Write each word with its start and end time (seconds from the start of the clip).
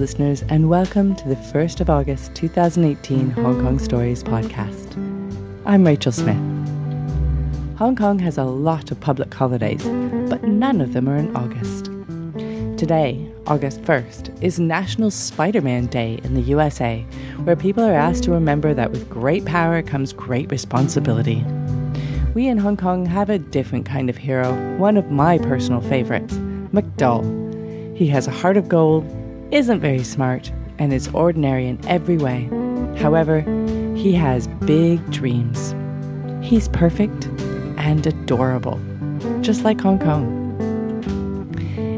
listeners, 0.00 0.42
and 0.48 0.70
welcome 0.70 1.14
to 1.14 1.28
the 1.28 1.36
1st 1.36 1.82
of 1.82 1.90
August 1.90 2.34
2018 2.34 3.32
Hong 3.32 3.60
Kong 3.60 3.78
Stories 3.78 4.24
podcast. 4.24 4.96
I'm 5.66 5.86
Rachel 5.86 6.10
Smith. 6.10 6.38
Hong 7.76 7.94
Kong 7.96 8.18
has 8.18 8.38
a 8.38 8.44
lot 8.44 8.90
of 8.90 8.98
public 8.98 9.32
holidays, 9.34 9.84
but 10.30 10.42
none 10.42 10.80
of 10.80 10.94
them 10.94 11.06
are 11.06 11.18
in 11.18 11.36
August. 11.36 11.90
Today, 12.78 13.30
August 13.46 13.82
1st, 13.82 14.42
is 14.42 14.58
National 14.58 15.10
Spider 15.10 15.60
Man 15.60 15.84
Day 15.84 16.18
in 16.24 16.32
the 16.32 16.40
USA, 16.40 17.02
where 17.44 17.54
people 17.54 17.84
are 17.84 17.92
asked 17.92 18.24
to 18.24 18.30
remember 18.30 18.72
that 18.72 18.92
with 18.92 19.10
great 19.10 19.44
power 19.44 19.82
comes 19.82 20.14
great 20.14 20.50
responsibility. 20.50 21.44
We 22.32 22.48
in 22.48 22.56
Hong 22.56 22.78
Kong 22.78 23.04
have 23.04 23.28
a 23.28 23.38
different 23.38 23.84
kind 23.84 24.08
of 24.08 24.16
hero, 24.16 24.54
one 24.78 24.96
of 24.96 25.10
my 25.10 25.36
personal 25.36 25.82
favourites, 25.82 26.32
McDull. 26.72 27.98
He 27.98 28.06
has 28.06 28.26
a 28.26 28.30
heart 28.30 28.56
of 28.56 28.66
gold, 28.66 29.04
isn't 29.52 29.80
very 29.80 30.04
smart, 30.04 30.52
and 30.78 30.92
is 30.92 31.08
ordinary 31.08 31.66
in 31.66 31.78
every 31.86 32.16
way. 32.16 32.48
However, 32.96 33.40
he 33.94 34.12
has 34.14 34.48
big 34.64 35.04
dreams. 35.10 35.74
He's 36.42 36.68
perfect 36.68 37.26
and 37.76 38.06
adorable, 38.06 38.80
just 39.42 39.62
like 39.62 39.80
Hong 39.80 39.98
Kong. 39.98 40.38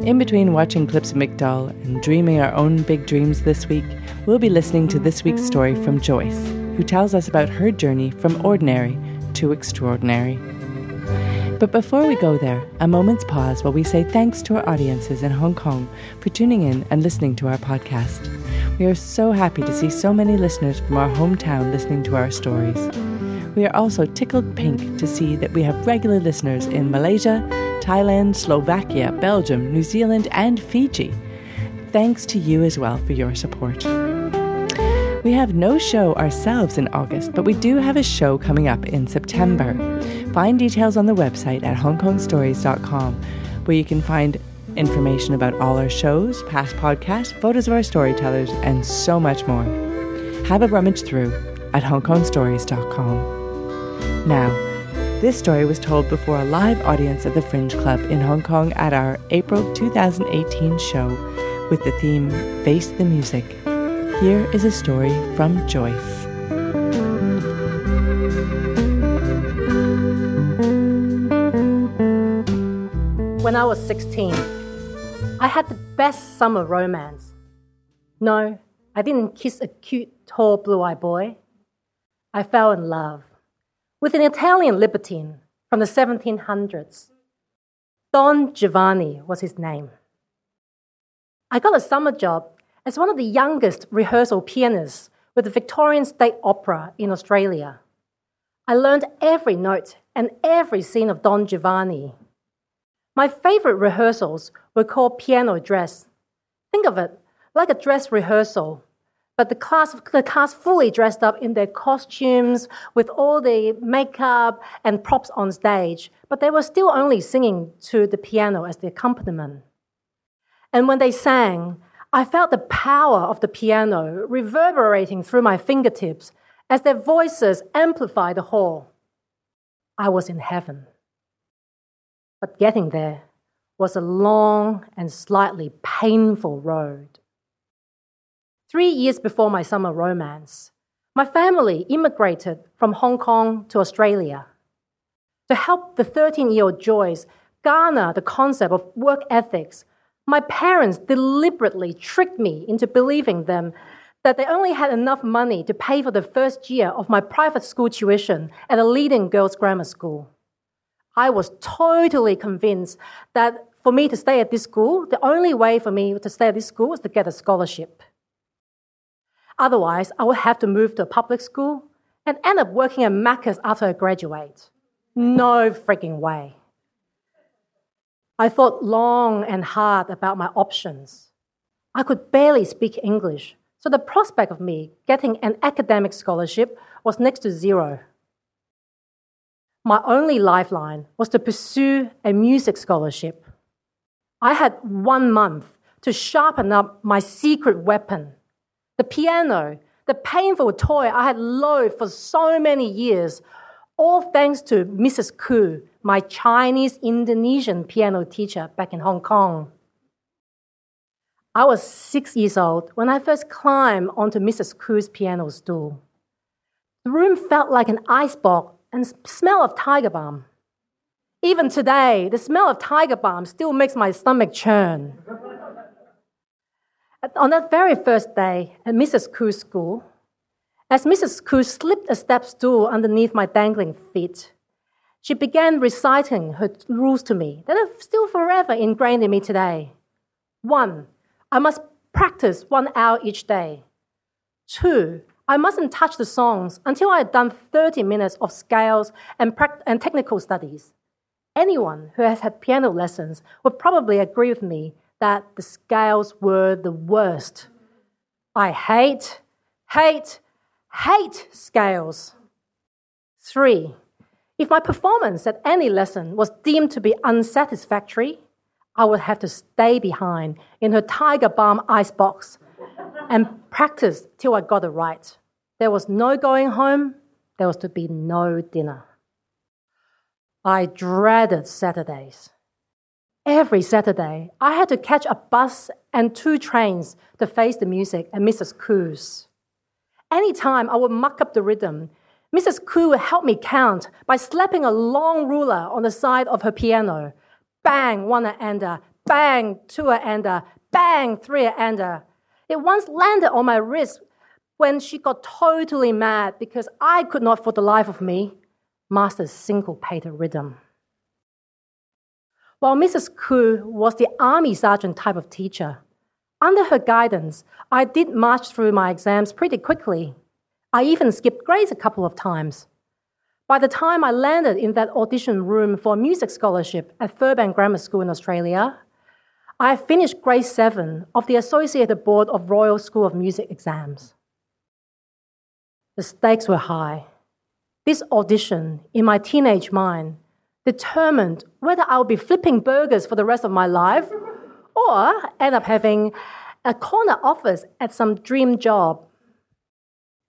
In 0.04 0.18
between 0.18 0.52
watching 0.52 0.86
clips 0.86 1.12
of 1.12 1.18
McDull 1.18 1.70
and 1.84 2.02
dreaming 2.02 2.40
our 2.40 2.52
own 2.54 2.82
big 2.82 3.06
dreams 3.06 3.42
this 3.42 3.68
week, 3.68 3.84
we'll 4.26 4.40
be 4.40 4.50
listening 4.50 4.88
to 4.88 4.98
this 4.98 5.22
week's 5.22 5.44
story 5.44 5.76
from 5.84 6.00
Joyce, 6.00 6.48
who 6.76 6.82
tells 6.82 7.14
us 7.14 7.28
about 7.28 7.48
her 7.48 7.70
journey 7.70 8.10
from 8.10 8.44
ordinary 8.44 8.98
to 9.34 9.52
extraordinary. 9.52 10.38
But 11.62 11.70
before 11.70 12.08
we 12.08 12.16
go 12.16 12.36
there, 12.38 12.60
a 12.80 12.88
moment's 12.88 13.22
pause 13.22 13.62
while 13.62 13.72
we 13.72 13.84
say 13.84 14.02
thanks 14.02 14.42
to 14.42 14.56
our 14.56 14.68
audiences 14.68 15.22
in 15.22 15.30
Hong 15.30 15.54
Kong 15.54 15.88
for 16.18 16.28
tuning 16.28 16.62
in 16.62 16.84
and 16.90 17.04
listening 17.04 17.36
to 17.36 17.46
our 17.46 17.56
podcast. 17.56 18.28
We 18.80 18.86
are 18.86 18.96
so 18.96 19.30
happy 19.30 19.62
to 19.62 19.72
see 19.72 19.88
so 19.88 20.12
many 20.12 20.36
listeners 20.36 20.80
from 20.80 20.96
our 20.96 21.08
hometown 21.10 21.70
listening 21.70 22.02
to 22.02 22.16
our 22.16 22.32
stories. 22.32 22.90
We 23.54 23.64
are 23.64 23.76
also 23.76 24.06
tickled 24.06 24.56
pink 24.56 24.98
to 24.98 25.06
see 25.06 25.36
that 25.36 25.52
we 25.52 25.62
have 25.62 25.86
regular 25.86 26.18
listeners 26.18 26.66
in 26.66 26.90
Malaysia, 26.90 27.48
Thailand, 27.80 28.34
Slovakia, 28.34 29.12
Belgium, 29.20 29.72
New 29.72 29.84
Zealand, 29.84 30.26
and 30.32 30.58
Fiji. 30.58 31.14
Thanks 31.92 32.26
to 32.26 32.40
you 32.40 32.64
as 32.64 32.76
well 32.76 32.98
for 33.06 33.12
your 33.12 33.36
support. 33.36 33.84
We 35.22 35.30
have 35.30 35.54
no 35.54 35.78
show 35.78 36.14
ourselves 36.14 36.78
in 36.78 36.88
August, 36.88 37.32
but 37.32 37.44
we 37.44 37.54
do 37.54 37.76
have 37.76 37.96
a 37.96 38.02
show 38.02 38.38
coming 38.38 38.66
up 38.66 38.86
in 38.86 39.06
September. 39.06 39.74
Find 40.32 40.58
details 40.58 40.96
on 40.96 41.06
the 41.06 41.14
website 41.14 41.62
at 41.62 41.76
hongkongstories.com, 41.76 43.14
where 43.64 43.76
you 43.76 43.84
can 43.84 44.00
find 44.00 44.38
information 44.76 45.34
about 45.34 45.54
all 45.54 45.76
our 45.76 45.90
shows, 45.90 46.42
past 46.44 46.74
podcasts, 46.76 47.38
photos 47.40 47.66
of 47.68 47.74
our 47.74 47.82
storytellers, 47.82 48.48
and 48.62 48.86
so 48.86 49.20
much 49.20 49.46
more. 49.46 49.64
Have 50.46 50.62
a 50.62 50.68
rummage 50.68 51.02
through 51.02 51.32
at 51.74 51.82
hongkongstories.com. 51.82 54.26
Now, 54.26 54.48
this 55.20 55.38
story 55.38 55.66
was 55.66 55.78
told 55.78 56.08
before 56.08 56.40
a 56.40 56.44
live 56.44 56.84
audience 56.86 57.26
at 57.26 57.34
the 57.34 57.42
Fringe 57.42 57.72
Club 57.72 58.00
in 58.00 58.20
Hong 58.20 58.42
Kong 58.42 58.72
at 58.72 58.92
our 58.92 59.20
April 59.30 59.72
2018 59.74 60.78
show 60.78 61.08
with 61.70 61.84
the 61.84 61.92
theme 62.00 62.28
Face 62.64 62.88
the 62.88 63.04
Music. 63.04 63.44
Here 64.20 64.50
is 64.52 64.64
a 64.64 64.70
story 64.70 65.12
from 65.36 65.66
Joyce. 65.68 66.26
When 73.52 73.60
I 73.60 73.66
was 73.66 73.86
16. 73.86 74.32
I 75.38 75.46
had 75.46 75.68
the 75.68 75.74
best 75.74 76.38
summer 76.38 76.64
romance. 76.64 77.34
No, 78.18 78.58
I 78.96 79.02
didn't 79.02 79.34
kiss 79.34 79.60
a 79.60 79.66
cute, 79.66 80.26
tall, 80.26 80.56
blue 80.56 80.80
eyed 80.80 81.00
boy. 81.00 81.36
I 82.32 82.44
fell 82.44 82.72
in 82.72 82.88
love 82.88 83.24
with 84.00 84.14
an 84.14 84.22
Italian 84.22 84.80
libertine 84.80 85.40
from 85.68 85.80
the 85.80 85.84
1700s. 85.84 87.10
Don 88.10 88.54
Giovanni 88.54 89.20
was 89.26 89.42
his 89.42 89.58
name. 89.58 89.90
I 91.50 91.58
got 91.58 91.76
a 91.76 91.80
summer 91.80 92.12
job 92.12 92.48
as 92.86 92.96
one 92.96 93.10
of 93.10 93.18
the 93.18 93.32
youngest 93.40 93.84
rehearsal 93.90 94.40
pianists 94.40 95.10
with 95.34 95.44
the 95.44 95.50
Victorian 95.50 96.06
State 96.06 96.36
Opera 96.42 96.94
in 96.96 97.10
Australia. 97.10 97.80
I 98.66 98.76
learned 98.76 99.04
every 99.20 99.56
note 99.56 99.98
and 100.16 100.30
every 100.42 100.80
scene 100.80 101.10
of 101.10 101.20
Don 101.20 101.46
Giovanni. 101.46 102.14
My 103.14 103.28
favorite 103.28 103.76
rehearsals 103.76 104.52
were 104.74 104.84
called 104.84 105.18
piano 105.18 105.60
dress. 105.60 106.06
Think 106.70 106.86
of 106.86 106.96
it 106.96 107.18
like 107.54 107.68
a 107.68 107.74
dress 107.74 108.10
rehearsal, 108.10 108.82
but 109.36 109.50
the 109.50 109.54
class, 109.54 109.94
the 110.12 110.22
cast 110.22 110.56
fully 110.56 110.90
dressed 110.90 111.22
up 111.22 111.36
in 111.42 111.52
their 111.52 111.66
costumes 111.66 112.68
with 112.94 113.10
all 113.10 113.40
the 113.42 113.76
makeup 113.82 114.62
and 114.84 115.04
props 115.04 115.30
on 115.36 115.52
stage, 115.52 116.10
but 116.28 116.40
they 116.40 116.50
were 116.50 116.62
still 116.62 116.90
only 116.90 117.20
singing 117.20 117.72
to 117.82 118.06
the 118.06 118.16
piano 118.16 118.64
as 118.64 118.78
the 118.78 118.86
accompaniment. 118.86 119.62
And 120.72 120.88
when 120.88 120.98
they 120.98 121.10
sang, 121.10 121.82
I 122.14 122.24
felt 122.24 122.50
the 122.50 122.58
power 122.58 123.20
of 123.20 123.40
the 123.40 123.48
piano 123.48 124.26
reverberating 124.26 125.22
through 125.22 125.42
my 125.42 125.58
fingertips 125.58 126.32
as 126.70 126.80
their 126.80 126.98
voices 126.98 127.62
amplified 127.74 128.36
the 128.36 128.42
whole. 128.42 128.92
I 129.98 130.08
was 130.08 130.30
in 130.30 130.38
heaven. 130.38 130.86
But 132.42 132.58
getting 132.58 132.90
there 132.90 133.22
was 133.78 133.94
a 133.94 134.00
long 134.00 134.84
and 134.96 135.12
slightly 135.12 135.70
painful 135.84 136.60
road. 136.60 137.20
Three 138.68 138.88
years 138.88 139.20
before 139.20 139.48
my 139.48 139.62
summer 139.62 139.92
romance, 139.92 140.72
my 141.14 141.24
family 141.24 141.86
immigrated 141.88 142.58
from 142.76 142.94
Hong 142.94 143.16
Kong 143.16 143.64
to 143.68 143.78
Australia. 143.78 144.46
To 145.50 145.54
help 145.54 145.94
the 145.94 146.02
13 146.02 146.50
year 146.50 146.64
old 146.64 146.80
Joyce 146.80 147.26
garner 147.62 148.12
the 148.12 148.22
concept 148.22 148.72
of 148.72 148.90
work 148.96 149.22
ethics, 149.30 149.84
my 150.26 150.40
parents 150.40 150.98
deliberately 150.98 151.94
tricked 151.94 152.40
me 152.40 152.64
into 152.66 152.88
believing 152.88 153.44
them 153.44 153.72
that 154.24 154.36
they 154.36 154.46
only 154.46 154.72
had 154.72 154.92
enough 154.92 155.22
money 155.22 155.62
to 155.62 155.74
pay 155.74 156.02
for 156.02 156.10
the 156.10 156.22
first 156.22 156.70
year 156.70 156.88
of 156.88 157.08
my 157.08 157.20
private 157.20 157.62
school 157.62 157.88
tuition 157.88 158.50
at 158.68 158.80
a 158.80 158.84
leading 158.84 159.28
girls' 159.28 159.54
grammar 159.54 159.84
school. 159.84 160.28
I 161.16 161.30
was 161.30 161.50
totally 161.60 162.36
convinced 162.36 162.98
that 163.34 163.66
for 163.82 163.92
me 163.92 164.08
to 164.08 164.16
stay 164.16 164.40
at 164.40 164.50
this 164.50 164.62
school, 164.62 165.06
the 165.06 165.22
only 165.24 165.52
way 165.52 165.78
for 165.78 165.90
me 165.90 166.18
to 166.18 166.30
stay 166.30 166.48
at 166.48 166.54
this 166.54 166.66
school 166.66 166.88
was 166.88 167.00
to 167.00 167.08
get 167.08 167.26
a 167.26 167.32
scholarship. 167.32 168.02
Otherwise, 169.58 170.12
I 170.18 170.24
would 170.24 170.38
have 170.38 170.58
to 170.60 170.66
move 170.66 170.94
to 170.94 171.02
a 171.02 171.06
public 171.06 171.40
school 171.40 171.84
and 172.24 172.38
end 172.44 172.58
up 172.58 172.68
working 172.68 173.04
at 173.04 173.12
Macca's 173.12 173.58
after 173.64 173.86
I 173.86 173.92
graduate. 173.92 174.70
No 175.14 175.70
freaking 175.70 176.18
way. 176.18 176.56
I 178.38 178.48
thought 178.48 178.82
long 178.82 179.44
and 179.44 179.64
hard 179.64 180.08
about 180.08 180.38
my 180.38 180.46
options. 180.54 181.28
I 181.94 182.02
could 182.02 182.30
barely 182.30 182.64
speak 182.64 182.98
English, 183.02 183.56
so 183.78 183.90
the 183.90 183.98
prospect 183.98 184.50
of 184.50 184.60
me 184.60 184.92
getting 185.06 185.36
an 185.38 185.56
academic 185.62 186.12
scholarship 186.12 186.78
was 187.04 187.20
next 187.20 187.40
to 187.40 187.50
zero 187.50 188.00
my 189.84 190.00
only 190.04 190.38
lifeline 190.38 191.06
was 191.16 191.28
to 191.30 191.38
pursue 191.38 192.10
a 192.24 192.32
music 192.32 192.76
scholarship. 192.76 193.44
I 194.40 194.54
had 194.54 194.76
one 194.82 195.32
month 195.32 195.78
to 196.02 196.12
sharpen 196.12 196.72
up 196.72 197.02
my 197.02 197.18
secret 197.18 197.78
weapon, 197.78 198.32
the 198.98 199.04
piano, 199.04 199.78
the 200.06 200.14
painful 200.14 200.72
toy 200.72 201.08
I 201.08 201.24
had 201.24 201.38
loathed 201.38 201.98
for 201.98 202.08
so 202.08 202.58
many 202.58 202.90
years, 202.90 203.40
all 203.96 204.22
thanks 204.32 204.60
to 204.62 204.84
Mrs. 204.84 205.36
Ku, 205.36 205.82
my 206.02 206.20
Chinese 206.20 206.98
Indonesian 207.02 207.84
piano 207.84 208.24
teacher 208.24 208.70
back 208.76 208.92
in 208.92 209.00
Hong 209.00 209.20
Kong. 209.20 209.70
I 211.54 211.64
was 211.64 211.82
six 211.82 212.34
years 212.34 212.56
old 212.56 212.90
when 212.94 213.08
I 213.08 213.18
first 213.18 213.50
climbed 213.50 214.10
onto 214.16 214.38
Mrs. 214.38 214.76
Ku's 214.76 215.08
piano 215.08 215.50
stool. 215.50 216.00
The 217.04 217.10
room 217.10 217.36
felt 217.36 217.70
like 217.70 217.88
an 217.88 217.98
icebox 218.08 218.74
and 218.92 219.12
smell 219.26 219.62
of 219.62 219.76
tiger 219.76 220.10
balm. 220.10 220.44
Even 221.42 221.68
today, 221.68 222.28
the 222.30 222.38
smell 222.38 222.70
of 222.70 222.78
tiger 222.78 223.16
balm 223.16 223.46
still 223.46 223.72
makes 223.72 223.96
my 223.96 224.10
stomach 224.10 224.52
churn. 224.52 225.18
On 227.36 227.50
that 227.50 227.70
very 227.70 227.94
first 227.94 228.34
day 228.34 228.76
at 228.84 228.94
Mrs. 228.94 229.32
Koo's 229.32 229.58
school, 229.58 230.04
as 230.90 231.04
Mrs. 231.04 231.42
Koo 231.42 231.62
slipped 231.62 232.10
a 232.10 232.14
step 232.14 232.44
stool 232.44 232.86
underneath 232.86 233.34
my 233.34 233.46
dangling 233.46 233.94
feet, 233.94 234.52
she 235.22 235.34
began 235.34 235.80
reciting 235.80 236.54
her 236.54 236.70
rules 236.88 237.22
to 237.22 237.34
me 237.34 237.62
that 237.66 237.76
are 237.76 237.88
still 237.98 238.26
forever 238.28 238.72
ingrained 238.72 239.22
in 239.22 239.30
me 239.30 239.40
today. 239.40 239.92
One, 240.62 241.06
I 241.50 241.60
must 241.60 241.80
practice 242.12 242.66
one 242.68 242.88
hour 242.94 243.20
each 243.22 243.46
day. 243.46 243.84
Two, 244.66 245.22
I 245.52 245.58
mustn't 245.58 245.92
touch 245.92 246.16
the 246.16 246.24
songs 246.24 246.80
until 246.86 247.10
I 247.10 247.18
had 247.18 247.30
done 247.30 247.50
30 247.50 248.04
minutes 248.04 248.38
of 248.40 248.50
scales 248.50 249.12
and, 249.38 249.54
and 249.86 250.00
technical 250.00 250.40
studies. 250.40 250.94
Anyone 251.54 252.12
who 252.16 252.22
has 252.22 252.40
had 252.40 252.62
piano 252.62 252.88
lessons 252.88 253.42
would 253.62 253.78
probably 253.78 254.18
agree 254.18 254.48
with 254.48 254.62
me 254.62 254.94
that 255.20 255.44
the 255.54 255.60
scales 255.60 256.32
were 256.40 256.74
the 256.74 256.90
worst. 256.90 257.68
I 258.54 258.70
hate, 258.70 259.42
hate, 259.90 260.40
hate 261.04 261.48
scales. 261.52 262.34
Three, 263.38 263.94
if 264.58 264.70
my 264.70 264.80
performance 264.80 265.46
at 265.46 265.60
any 265.66 265.90
lesson 265.90 266.34
was 266.34 266.50
deemed 266.64 266.92
to 266.92 267.00
be 267.02 267.14
unsatisfactory, 267.24 268.38
I 268.96 269.04
would 269.04 269.20
have 269.20 269.40
to 269.40 269.48
stay 269.48 269.98
behind 269.98 270.56
in 270.80 270.92
her 270.92 271.02
Tiger 271.02 271.50
Balm 271.50 271.82
icebox 271.90 272.58
and 273.28 273.68
practice 273.68 274.26
till 274.38 274.54
I 274.54 274.62
got 274.62 274.84
it 274.84 274.88
right. 274.88 275.36
There 275.82 275.90
was 275.90 276.08
no 276.08 276.36
going 276.36 276.70
home, 276.70 277.16
there 277.58 277.66
was 277.66 277.78
to 277.78 277.88
be 277.88 278.06
no 278.06 278.60
dinner. 278.60 279.04
I 280.64 280.86
dreaded 280.86 281.66
Saturdays. 281.66 282.50
Every 283.44 283.82
Saturday, 283.82 284.52
I 284.60 284.74
had 284.74 284.88
to 284.90 284.96
catch 284.96 285.26
a 285.26 285.34
bus 285.34 285.90
and 286.12 286.36
two 286.36 286.56
trains 286.56 287.16
to 287.38 287.48
face 287.48 287.78
the 287.78 287.86
music 287.86 288.30
at 288.32 288.42
Mrs. 288.42 288.72
Khoo's. 288.76 289.48
Anytime 290.30 290.88
I 290.88 290.94
would 290.94 291.10
muck 291.10 291.40
up 291.40 291.52
the 291.52 291.62
rhythm, 291.62 292.10
Mrs. 292.54 292.84
Khoo 292.84 293.08
would 293.08 293.18
help 293.18 293.44
me 293.44 293.58
count 293.60 294.08
by 294.24 294.36
slapping 294.36 294.84
a 294.84 294.92
long 294.92 295.48
ruler 295.48 295.88
on 295.90 296.04
the 296.04 296.12
side 296.12 296.46
of 296.46 296.62
her 296.62 296.70
piano. 296.70 297.32
Bang, 297.82 298.28
one 298.28 298.46
ender, 298.46 299.00
bang, 299.26 299.80
two 299.88 300.10
ender, 300.10 300.62
bang, 300.92 301.36
three 301.36 301.66
ender. 301.66 302.22
It 302.68 302.80
once 302.80 303.08
landed 303.08 303.50
on 303.50 303.66
my 303.66 303.78
wrist 303.78 304.20
when 304.76 305.00
she 305.00 305.18
got 305.18 305.42
totally 305.42 306.12
mad 306.12 306.54
because 306.58 306.88
I 307.00 307.24
could 307.24 307.42
not, 307.42 307.62
for 307.62 307.72
the 307.72 307.82
life 307.82 308.08
of 308.08 308.20
me, 308.20 308.54
master 309.10 309.46
syncopated 309.46 310.32
rhythm. 310.32 310.76
While 312.80 312.96
Mrs. 312.96 313.30
Khoo 313.30 313.84
was 313.84 314.16
the 314.16 314.28
army 314.40 314.74
sergeant 314.74 315.16
type 315.16 315.36
of 315.36 315.48
teacher, 315.48 315.98
under 316.60 316.84
her 316.84 316.98
guidance, 316.98 317.64
I 317.90 318.04
did 318.04 318.28
march 318.28 318.70
through 318.70 318.92
my 318.92 319.10
exams 319.10 319.52
pretty 319.52 319.78
quickly. 319.78 320.34
I 320.92 321.02
even 321.02 321.32
skipped 321.32 321.64
grades 321.64 321.90
a 321.90 321.96
couple 321.96 322.24
of 322.24 322.36
times. 322.36 322.86
By 323.66 323.80
the 323.80 323.88
time 323.88 324.22
I 324.22 324.30
landed 324.30 324.76
in 324.76 324.92
that 324.92 325.10
audition 325.10 325.64
room 325.64 325.96
for 325.96 326.14
a 326.14 326.16
music 326.16 326.50
scholarship 326.50 327.12
at 327.18 327.36
Firbank 327.36 327.74
Grammar 327.74 327.98
School 327.98 328.20
in 328.20 328.30
Australia, 328.30 328.98
I 329.80 329.96
finished 329.96 330.40
grade 330.40 330.64
seven 330.64 331.26
of 331.34 331.46
the 331.48 331.56
Associated 331.56 332.22
Board 332.22 332.48
of 332.50 332.70
Royal 332.70 332.98
School 332.98 333.24
of 333.24 333.34
Music 333.34 333.68
exams. 333.68 334.34
The 336.16 336.22
stakes 336.22 336.68
were 336.68 336.76
high. 336.76 337.24
This 338.04 338.22
audition, 338.30 339.00
in 339.14 339.24
my 339.24 339.38
teenage 339.38 339.92
mind, 339.92 340.36
determined 340.84 341.64
whether 341.80 342.04
I'll 342.08 342.24
be 342.24 342.36
flipping 342.36 342.80
burgers 342.80 343.24
for 343.24 343.36
the 343.36 343.44
rest 343.44 343.64
of 343.64 343.70
my 343.70 343.86
life 343.86 344.28
or 344.94 345.50
end 345.58 345.74
up 345.74 345.84
having 345.84 346.32
a 346.84 346.92
corner 346.92 347.38
office 347.42 347.84
at 348.00 348.12
some 348.12 348.34
dream 348.34 348.78
job. 348.78 349.24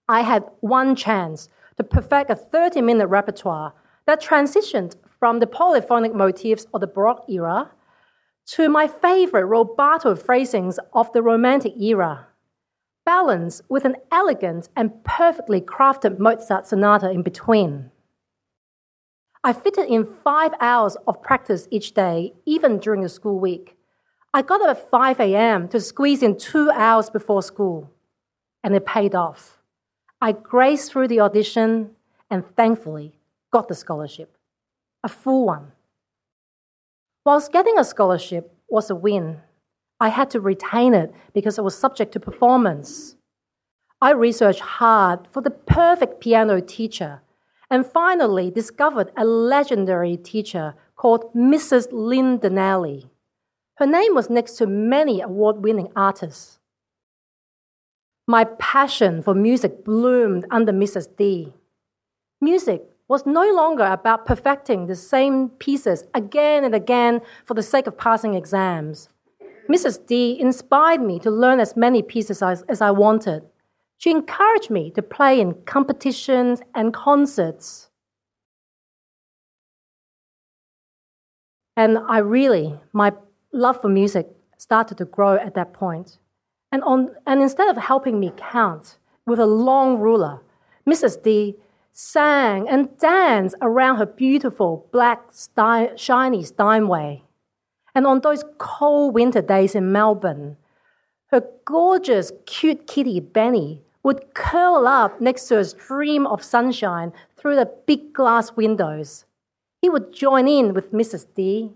I 0.08 0.20
had 0.20 0.44
one 0.60 0.96
chance 0.96 1.48
to 1.76 1.84
perfect 1.84 2.30
a 2.30 2.34
30 2.36 2.82
minute 2.82 3.06
repertoire 3.06 3.72
that 4.06 4.20
transitioned 4.20 4.96
from 5.18 5.38
the 5.38 5.46
polyphonic 5.46 6.14
motifs 6.14 6.66
of 6.74 6.80
the 6.82 6.86
Baroque 6.86 7.24
era 7.28 7.70
to 8.46 8.68
my 8.68 8.86
favorite 8.86 9.46
rubato 9.46 10.18
phrasings 10.20 10.78
of 10.92 11.10
the 11.12 11.22
Romantic 11.22 11.72
era, 11.80 12.26
balanced 13.04 13.62
with 13.68 13.84
an 13.84 13.96
elegant 14.10 14.68
and 14.76 15.04
perfectly 15.04 15.60
crafted 15.60 16.18
Mozart 16.18 16.66
sonata 16.66 17.10
in 17.10 17.22
between. 17.22 17.90
I 19.42 19.52
fitted 19.52 19.86
in 19.88 20.06
five 20.06 20.52
hours 20.60 20.96
of 21.06 21.22
practice 21.22 21.68
each 21.70 21.92
day, 21.92 22.32
even 22.46 22.78
during 22.78 23.02
the 23.02 23.08
school 23.08 23.38
week. 23.38 23.76
I 24.32 24.40
got 24.42 24.62
up 24.62 24.76
at 24.76 24.90
5 24.90 25.20
a.m. 25.20 25.68
to 25.68 25.80
squeeze 25.80 26.22
in 26.22 26.38
two 26.38 26.70
hours 26.70 27.10
before 27.10 27.42
school, 27.42 27.90
and 28.62 28.74
it 28.74 28.86
paid 28.86 29.14
off. 29.14 29.58
I 30.20 30.32
graced 30.32 30.90
through 30.90 31.08
the 31.08 31.20
audition 31.20 31.90
and 32.30 32.44
thankfully 32.56 33.18
got 33.52 33.68
the 33.68 33.74
scholarship, 33.74 34.36
a 35.04 35.08
full 35.08 35.44
one. 35.44 35.72
Whilst 37.26 37.52
getting 37.52 37.78
a 37.78 37.84
scholarship 37.84 38.52
was 38.68 38.88
a 38.88 38.94
win, 38.94 39.40
I 40.00 40.08
had 40.08 40.30
to 40.30 40.40
retain 40.40 40.94
it 40.94 41.12
because 41.32 41.58
it 41.58 41.64
was 41.64 41.76
subject 41.76 42.12
to 42.12 42.20
performance. 42.20 43.16
I 44.00 44.10
researched 44.10 44.60
hard 44.60 45.28
for 45.30 45.40
the 45.40 45.50
perfect 45.50 46.20
piano 46.20 46.60
teacher 46.60 47.22
and 47.70 47.86
finally 47.86 48.50
discovered 48.50 49.10
a 49.16 49.24
legendary 49.24 50.16
teacher 50.16 50.74
called 50.96 51.32
Mrs. 51.34 51.88
Lynn 51.90 52.38
Denali. 52.38 53.08
Her 53.76 53.86
name 53.86 54.14
was 54.14 54.30
next 54.30 54.56
to 54.56 54.66
many 54.66 55.20
award 55.20 55.64
winning 55.64 55.88
artists. 55.96 56.58
My 58.26 58.44
passion 58.44 59.22
for 59.22 59.34
music 59.34 59.84
bloomed 59.84 60.46
under 60.50 60.72
Mrs. 60.72 61.08
D. 61.16 61.52
Music 62.40 62.82
was 63.08 63.26
no 63.26 63.52
longer 63.52 63.84
about 63.84 64.24
perfecting 64.24 64.86
the 64.86 64.96
same 64.96 65.50
pieces 65.50 66.04
again 66.14 66.64
and 66.64 66.74
again 66.74 67.20
for 67.44 67.54
the 67.54 67.62
sake 67.62 67.86
of 67.86 67.98
passing 67.98 68.34
exams. 68.34 69.08
Mrs. 69.68 70.06
D 70.06 70.38
inspired 70.38 71.00
me 71.00 71.18
to 71.20 71.30
learn 71.30 71.60
as 71.60 71.76
many 71.76 72.02
pieces 72.02 72.42
as, 72.42 72.62
as 72.68 72.80
I 72.80 72.90
wanted. 72.90 73.42
She 73.98 74.10
encouraged 74.10 74.70
me 74.70 74.90
to 74.90 75.02
play 75.02 75.40
in 75.40 75.54
competitions 75.64 76.60
and 76.74 76.92
concerts. 76.92 77.88
And 81.76 81.98
I 82.08 82.18
really, 82.18 82.78
my 82.92 83.12
love 83.52 83.80
for 83.80 83.88
music 83.88 84.28
started 84.58 84.98
to 84.98 85.04
grow 85.04 85.36
at 85.36 85.54
that 85.54 85.72
point. 85.72 86.18
And, 86.70 86.82
on, 86.84 87.10
and 87.26 87.40
instead 87.40 87.68
of 87.68 87.76
helping 87.76 88.20
me 88.20 88.32
count 88.36 88.98
with 89.26 89.38
a 89.38 89.46
long 89.46 89.98
ruler, 89.98 90.42
Mrs. 90.88 91.22
D 91.22 91.56
sang 91.92 92.68
and 92.68 92.98
danced 92.98 93.54
around 93.62 93.96
her 93.96 94.06
beautiful 94.06 94.88
black 94.92 95.32
shiny 95.96 96.42
Steinway. 96.42 97.22
And 97.94 98.06
on 98.06 98.20
those 98.20 98.44
cold 98.58 99.14
winter 99.14 99.40
days 99.40 99.74
in 99.74 99.92
Melbourne, 99.92 100.56
her 101.28 101.42
gorgeous, 101.64 102.32
cute 102.46 102.86
kitty 102.86 103.20
Benny 103.20 103.82
would 104.02 104.34
curl 104.34 104.86
up 104.86 105.20
next 105.20 105.48
to 105.48 105.58
a 105.58 105.64
stream 105.64 106.26
of 106.26 106.44
sunshine 106.44 107.12
through 107.36 107.56
the 107.56 107.70
big 107.86 108.12
glass 108.12 108.52
windows. 108.52 109.24
He 109.80 109.88
would 109.88 110.12
join 110.12 110.46
in 110.46 110.74
with 110.74 110.92
Mrs. 110.92 111.26
D, 111.34 111.72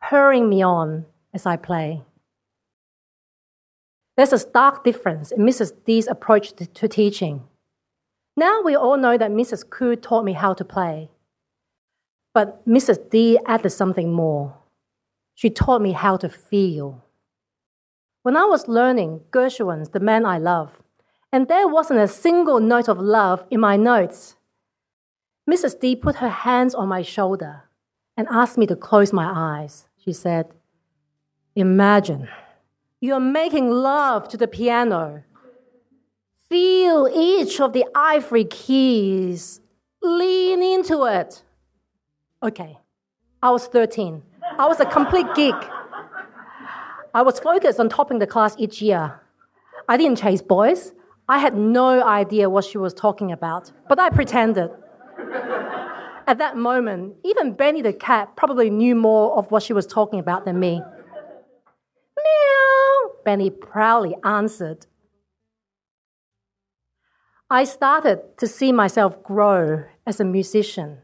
purring 0.00 0.48
me 0.48 0.62
on 0.62 1.06
as 1.34 1.46
I 1.46 1.56
play. 1.56 2.02
There's 4.16 4.32
a 4.32 4.38
stark 4.38 4.82
difference 4.82 5.30
in 5.30 5.40
Mrs. 5.40 5.72
D's 5.84 6.06
approach 6.06 6.54
to, 6.54 6.66
to 6.66 6.88
teaching. 6.88 7.44
Now 8.36 8.62
we 8.62 8.74
all 8.74 8.96
know 8.96 9.18
that 9.18 9.30
Mrs. 9.30 9.64
Khoo 9.64 10.00
taught 10.00 10.24
me 10.24 10.32
how 10.32 10.54
to 10.54 10.64
play. 10.64 11.10
But 12.32 12.66
Mrs. 12.66 13.10
D 13.10 13.38
added 13.46 13.70
something 13.70 14.12
more. 14.12 14.54
She 15.36 15.50
taught 15.50 15.82
me 15.82 15.92
how 15.92 16.16
to 16.16 16.28
feel. 16.28 17.04
When 18.22 18.36
I 18.36 18.46
was 18.46 18.66
learning 18.66 19.20
Gershwin's 19.30 19.90
The 19.90 20.00
Man 20.00 20.24
I 20.24 20.38
Love, 20.38 20.82
and 21.30 21.46
there 21.46 21.68
wasn't 21.68 22.00
a 22.00 22.08
single 22.08 22.58
note 22.58 22.88
of 22.88 22.98
love 22.98 23.44
in 23.50 23.60
my 23.60 23.76
notes, 23.76 24.36
Mrs. 25.48 25.78
D 25.78 25.94
put 25.94 26.16
her 26.16 26.30
hands 26.30 26.74
on 26.74 26.88
my 26.88 27.02
shoulder 27.02 27.64
and 28.16 28.26
asked 28.30 28.56
me 28.56 28.66
to 28.66 28.74
close 28.74 29.12
my 29.12 29.30
eyes. 29.30 29.86
She 30.02 30.12
said, 30.12 30.54
Imagine 31.54 32.28
you're 33.00 33.20
making 33.20 33.70
love 33.70 34.28
to 34.28 34.38
the 34.38 34.48
piano. 34.48 35.22
Feel 36.48 37.08
each 37.14 37.60
of 37.60 37.74
the 37.74 37.84
ivory 37.94 38.44
keys. 38.44 39.60
Lean 40.02 40.62
into 40.62 41.04
it. 41.04 41.42
Okay, 42.42 42.78
I 43.42 43.50
was 43.50 43.66
13. 43.66 44.22
I 44.58 44.66
was 44.66 44.80
a 44.80 44.86
complete 44.86 45.26
geek. 45.34 45.54
I 47.12 47.22
was 47.22 47.38
focused 47.38 47.78
on 47.78 47.88
topping 47.88 48.18
the 48.18 48.26
class 48.26 48.54
each 48.58 48.80
year. 48.80 49.20
I 49.88 49.96
didn't 49.96 50.18
chase 50.18 50.40
boys. 50.40 50.92
I 51.28 51.38
had 51.38 51.56
no 51.56 52.02
idea 52.02 52.48
what 52.48 52.64
she 52.64 52.78
was 52.78 52.94
talking 52.94 53.32
about, 53.32 53.72
but 53.88 53.98
I 53.98 54.10
pretended. 54.10 54.70
At 56.26 56.38
that 56.38 56.56
moment, 56.56 57.16
even 57.24 57.52
Benny 57.52 57.82
the 57.82 57.92
cat 57.92 58.34
probably 58.36 58.70
knew 58.70 58.94
more 58.94 59.36
of 59.36 59.50
what 59.50 59.62
she 59.62 59.72
was 59.72 59.86
talking 59.86 60.18
about 60.18 60.44
than 60.44 60.58
me. 60.58 60.80
Meow, 62.16 63.10
Benny 63.24 63.50
proudly 63.50 64.16
answered. 64.24 64.86
I 67.50 67.64
started 67.64 68.38
to 68.38 68.46
see 68.46 68.72
myself 68.72 69.22
grow 69.22 69.84
as 70.06 70.18
a 70.18 70.24
musician. 70.24 70.98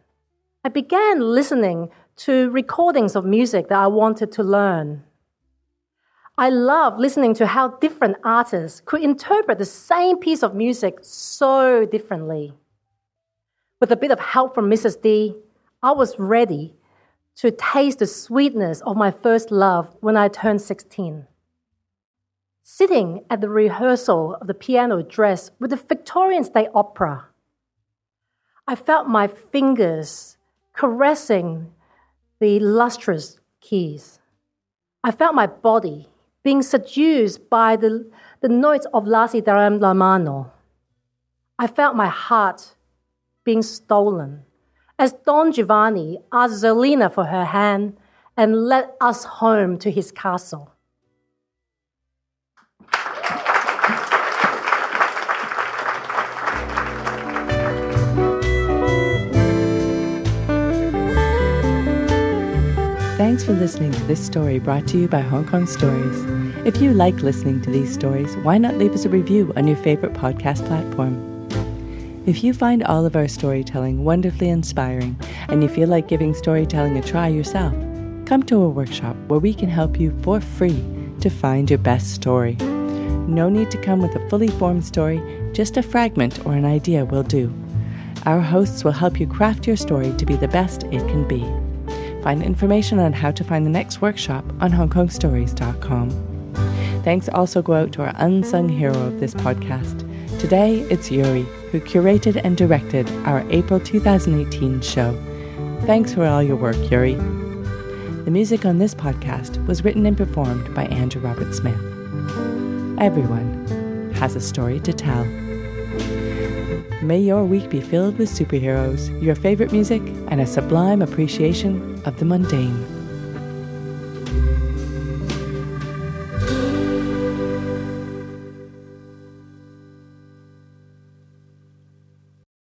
I 0.65 0.69
began 0.71 1.21
listening 1.21 1.91
to 2.17 2.51
recordings 2.51 3.17
of 3.17 3.25
music 3.25 3.69
that 3.69 3.79
I 3.79 3.87
wanted 3.87 4.31
to 4.33 4.43
learn. 4.43 5.05
I 6.39 6.49
love 6.49 6.99
listening 6.99 7.35
to 7.35 7.47
how 7.47 7.69
different 7.69 8.17
artists 8.25 8.81
could 8.85 9.03
interpret 9.03 9.59
the 9.59 9.65
same 9.65 10.19
piece 10.19 10.43
of 10.43 10.55
music 10.55 10.99
so 11.03 11.85
differently. 11.85 12.55
With 13.81 13.93
a 13.93 13.97
bit 13.97 14.11
of 14.11 14.21
help 14.21 14.55
from 14.55 14.71
Mrs. 14.71 15.01
D, 15.01 15.35
I 15.83 15.93
was 15.93 16.19
ready 16.19 16.75
to 17.37 17.51
taste 17.51 17.99
the 17.99 18.07
sweetness 18.07 18.81
of 18.83 18.97
my 18.97 19.11
first 19.11 19.51
love 19.51 19.95
when 20.01 20.17
I 20.17 20.29
turned 20.29 20.61
16. 20.61 21.27
sitting 22.63 23.25
at 23.29 23.41
the 23.41 23.49
rehearsal 23.49 24.37
of 24.41 24.47
the 24.47 24.55
piano 24.55 25.03
dress 25.03 25.51
with 25.59 25.71
the 25.71 25.77
Victorian 25.77 26.45
State 26.45 26.69
Opera. 26.75 27.27
I 28.67 28.75
felt 28.77 29.09
my 29.09 29.27
fingers 29.27 30.37
caressing 30.73 31.73
the 32.43 32.59
lustrous 32.59 33.39
keys. 33.61 34.19
I 35.05 35.13
felt 35.13 35.33
my 35.33 35.47
body 35.47 36.09
being 36.43 36.61
seduced 36.61 37.49
by 37.49 37.77
the, 37.77 38.11
the 38.41 38.49
notes 38.49 38.85
of 38.93 39.05
Là 39.05 39.31
ci 39.31 39.41
darem 39.41 39.81
la 39.81 39.95
mano. 39.95 40.51
I 41.57 41.69
felt 41.69 41.95
my 41.95 42.09
heart 42.09 42.75
being 43.45 43.63
stolen 43.63 44.43
as 44.99 45.13
Don 45.25 45.53
Giovanni 45.53 46.19
asked 46.33 46.65
Zerlina 46.65 47.15
for 47.15 47.27
her 47.27 47.45
hand 47.45 47.97
and 48.37 48.67
led 48.67 48.91
us 49.01 49.23
home 49.23 49.79
to 49.79 49.89
his 49.89 50.11
castle. 50.11 50.75
Thanks 63.23 63.45
for 63.45 63.53
listening 63.53 63.93
to 63.93 64.03
this 64.07 64.21
story 64.21 64.59
brought 64.59 64.89
to 64.89 64.99
you 64.99 65.07
by 65.07 65.21
Hong 65.21 65.47
Kong 65.47 65.65
Stories. 65.65 66.25
If 66.67 66.83
you 66.83 66.93
like 66.93 67.15
listening 67.23 67.63
to 67.63 67.71
these 67.71 67.95
stories, 67.95 68.37
why 68.39 68.59
not 68.59 68.79
leave 68.79 68.95
us 68.95 69.05
a 69.05 69.09
review 69.09 69.53
on 69.55 69.69
your 69.69 69.77
favorite 69.77 70.13
podcast 70.13 70.67
platform? 70.67 71.47
If 72.27 72.43
you 72.43 72.53
find 72.53 72.83
all 72.83 73.07
of 73.07 73.15
our 73.15 73.29
storytelling 73.29 74.03
wonderfully 74.03 74.49
inspiring 74.49 75.17
and 75.47 75.63
you 75.63 75.69
feel 75.69 75.89
like 75.89 76.09
giving 76.09 76.35
storytelling 76.35 76.97
a 76.97 77.01
try 77.01 77.29
yourself, 77.29 77.73
come 78.27 78.43
to 78.43 78.61
a 78.61 78.69
workshop 78.69 79.17
where 79.29 79.39
we 79.39 79.55
can 79.55 79.69
help 79.69 80.01
you 80.01 80.11
for 80.23 80.41
free 80.41 80.85
to 81.21 81.31
find 81.31 81.71
your 81.71 81.79
best 81.79 82.15
story. 82.15 82.57
No 82.57 83.49
need 83.49 83.71
to 83.71 83.81
come 83.81 84.03
with 84.03 84.17
a 84.17 84.29
fully 84.31 84.49
formed 84.49 84.85
story, 84.85 85.23
just 85.53 85.77
a 85.77 85.83
fragment 85.85 86.45
or 86.45 86.55
an 86.55 86.65
idea 86.65 87.05
will 87.05 87.23
do. 87.23 87.55
Our 88.27 88.41
hosts 88.41 88.83
will 88.83 88.91
help 88.91 89.21
you 89.21 89.29
craft 89.29 89.69
your 89.69 89.77
story 89.77 90.13
to 90.17 90.27
be 90.27 90.35
the 90.35 90.49
best 90.49 90.83
it 90.91 91.07
can 91.07 91.29
be. 91.29 91.62
Find 92.23 92.43
information 92.43 93.01
on 93.01 93.13
how 93.13 93.33
to 93.33 93.43
find 93.43 93.67
the 93.67 93.71
next 93.71 94.01
workshop 94.01 94.45
on 94.61 94.71
hongkongstories.com. 94.71 96.11
Thanks 97.03 97.29
also 97.29 97.63
go 97.63 97.73
out 97.73 97.91
to 97.93 98.03
our 98.03 98.13
unsung 98.17 98.69
hero 98.69 98.97
of 98.97 99.19
this 99.19 99.35
podcast. 99.35 100.09
Today, 100.39 100.81
it's 100.83 101.11
Yuri, 101.11 101.43
who 101.73 101.81
curated 101.81 102.41
and 102.45 102.57
directed 102.57 103.11
our 103.25 103.45
April 103.51 103.81
2018 103.81 104.81
show. 104.83 105.21
Thanks 105.85 106.15
for 106.15 106.25
all 106.25 106.43
your 106.43 106.55
work, 106.55 106.77
Yuri. 106.91 107.15
The 107.15 108.31
music 108.31 108.65
on 108.65 108.79
this 108.79 108.95
podcast 108.95 109.65
was 109.67 109.83
written 109.85 110.07
and 110.07 110.17
performed 110.17 110.73
by 110.77 110.85
Andrew 110.87 111.21
Robert 111.21 111.53
Smith. 111.53 111.75
Everyone 113.01 114.13
has 114.15 114.37
a 114.37 114.41
story 114.41 114.79
to 114.81 114.93
tell. 114.93 115.25
May 117.03 117.19
your 117.19 117.45
week 117.45 117.69
be 117.69 117.81
filled 117.81 118.17
with 118.17 118.31
superheroes, 118.31 119.21
your 119.21 119.35
favorite 119.35 119.73
music, 119.73 120.03
and 120.29 120.41
a 120.41 120.47
sublime 120.47 121.03
appreciation 121.03 121.92
of 122.05 122.19
the 122.19 122.25
mundane. 122.25 122.92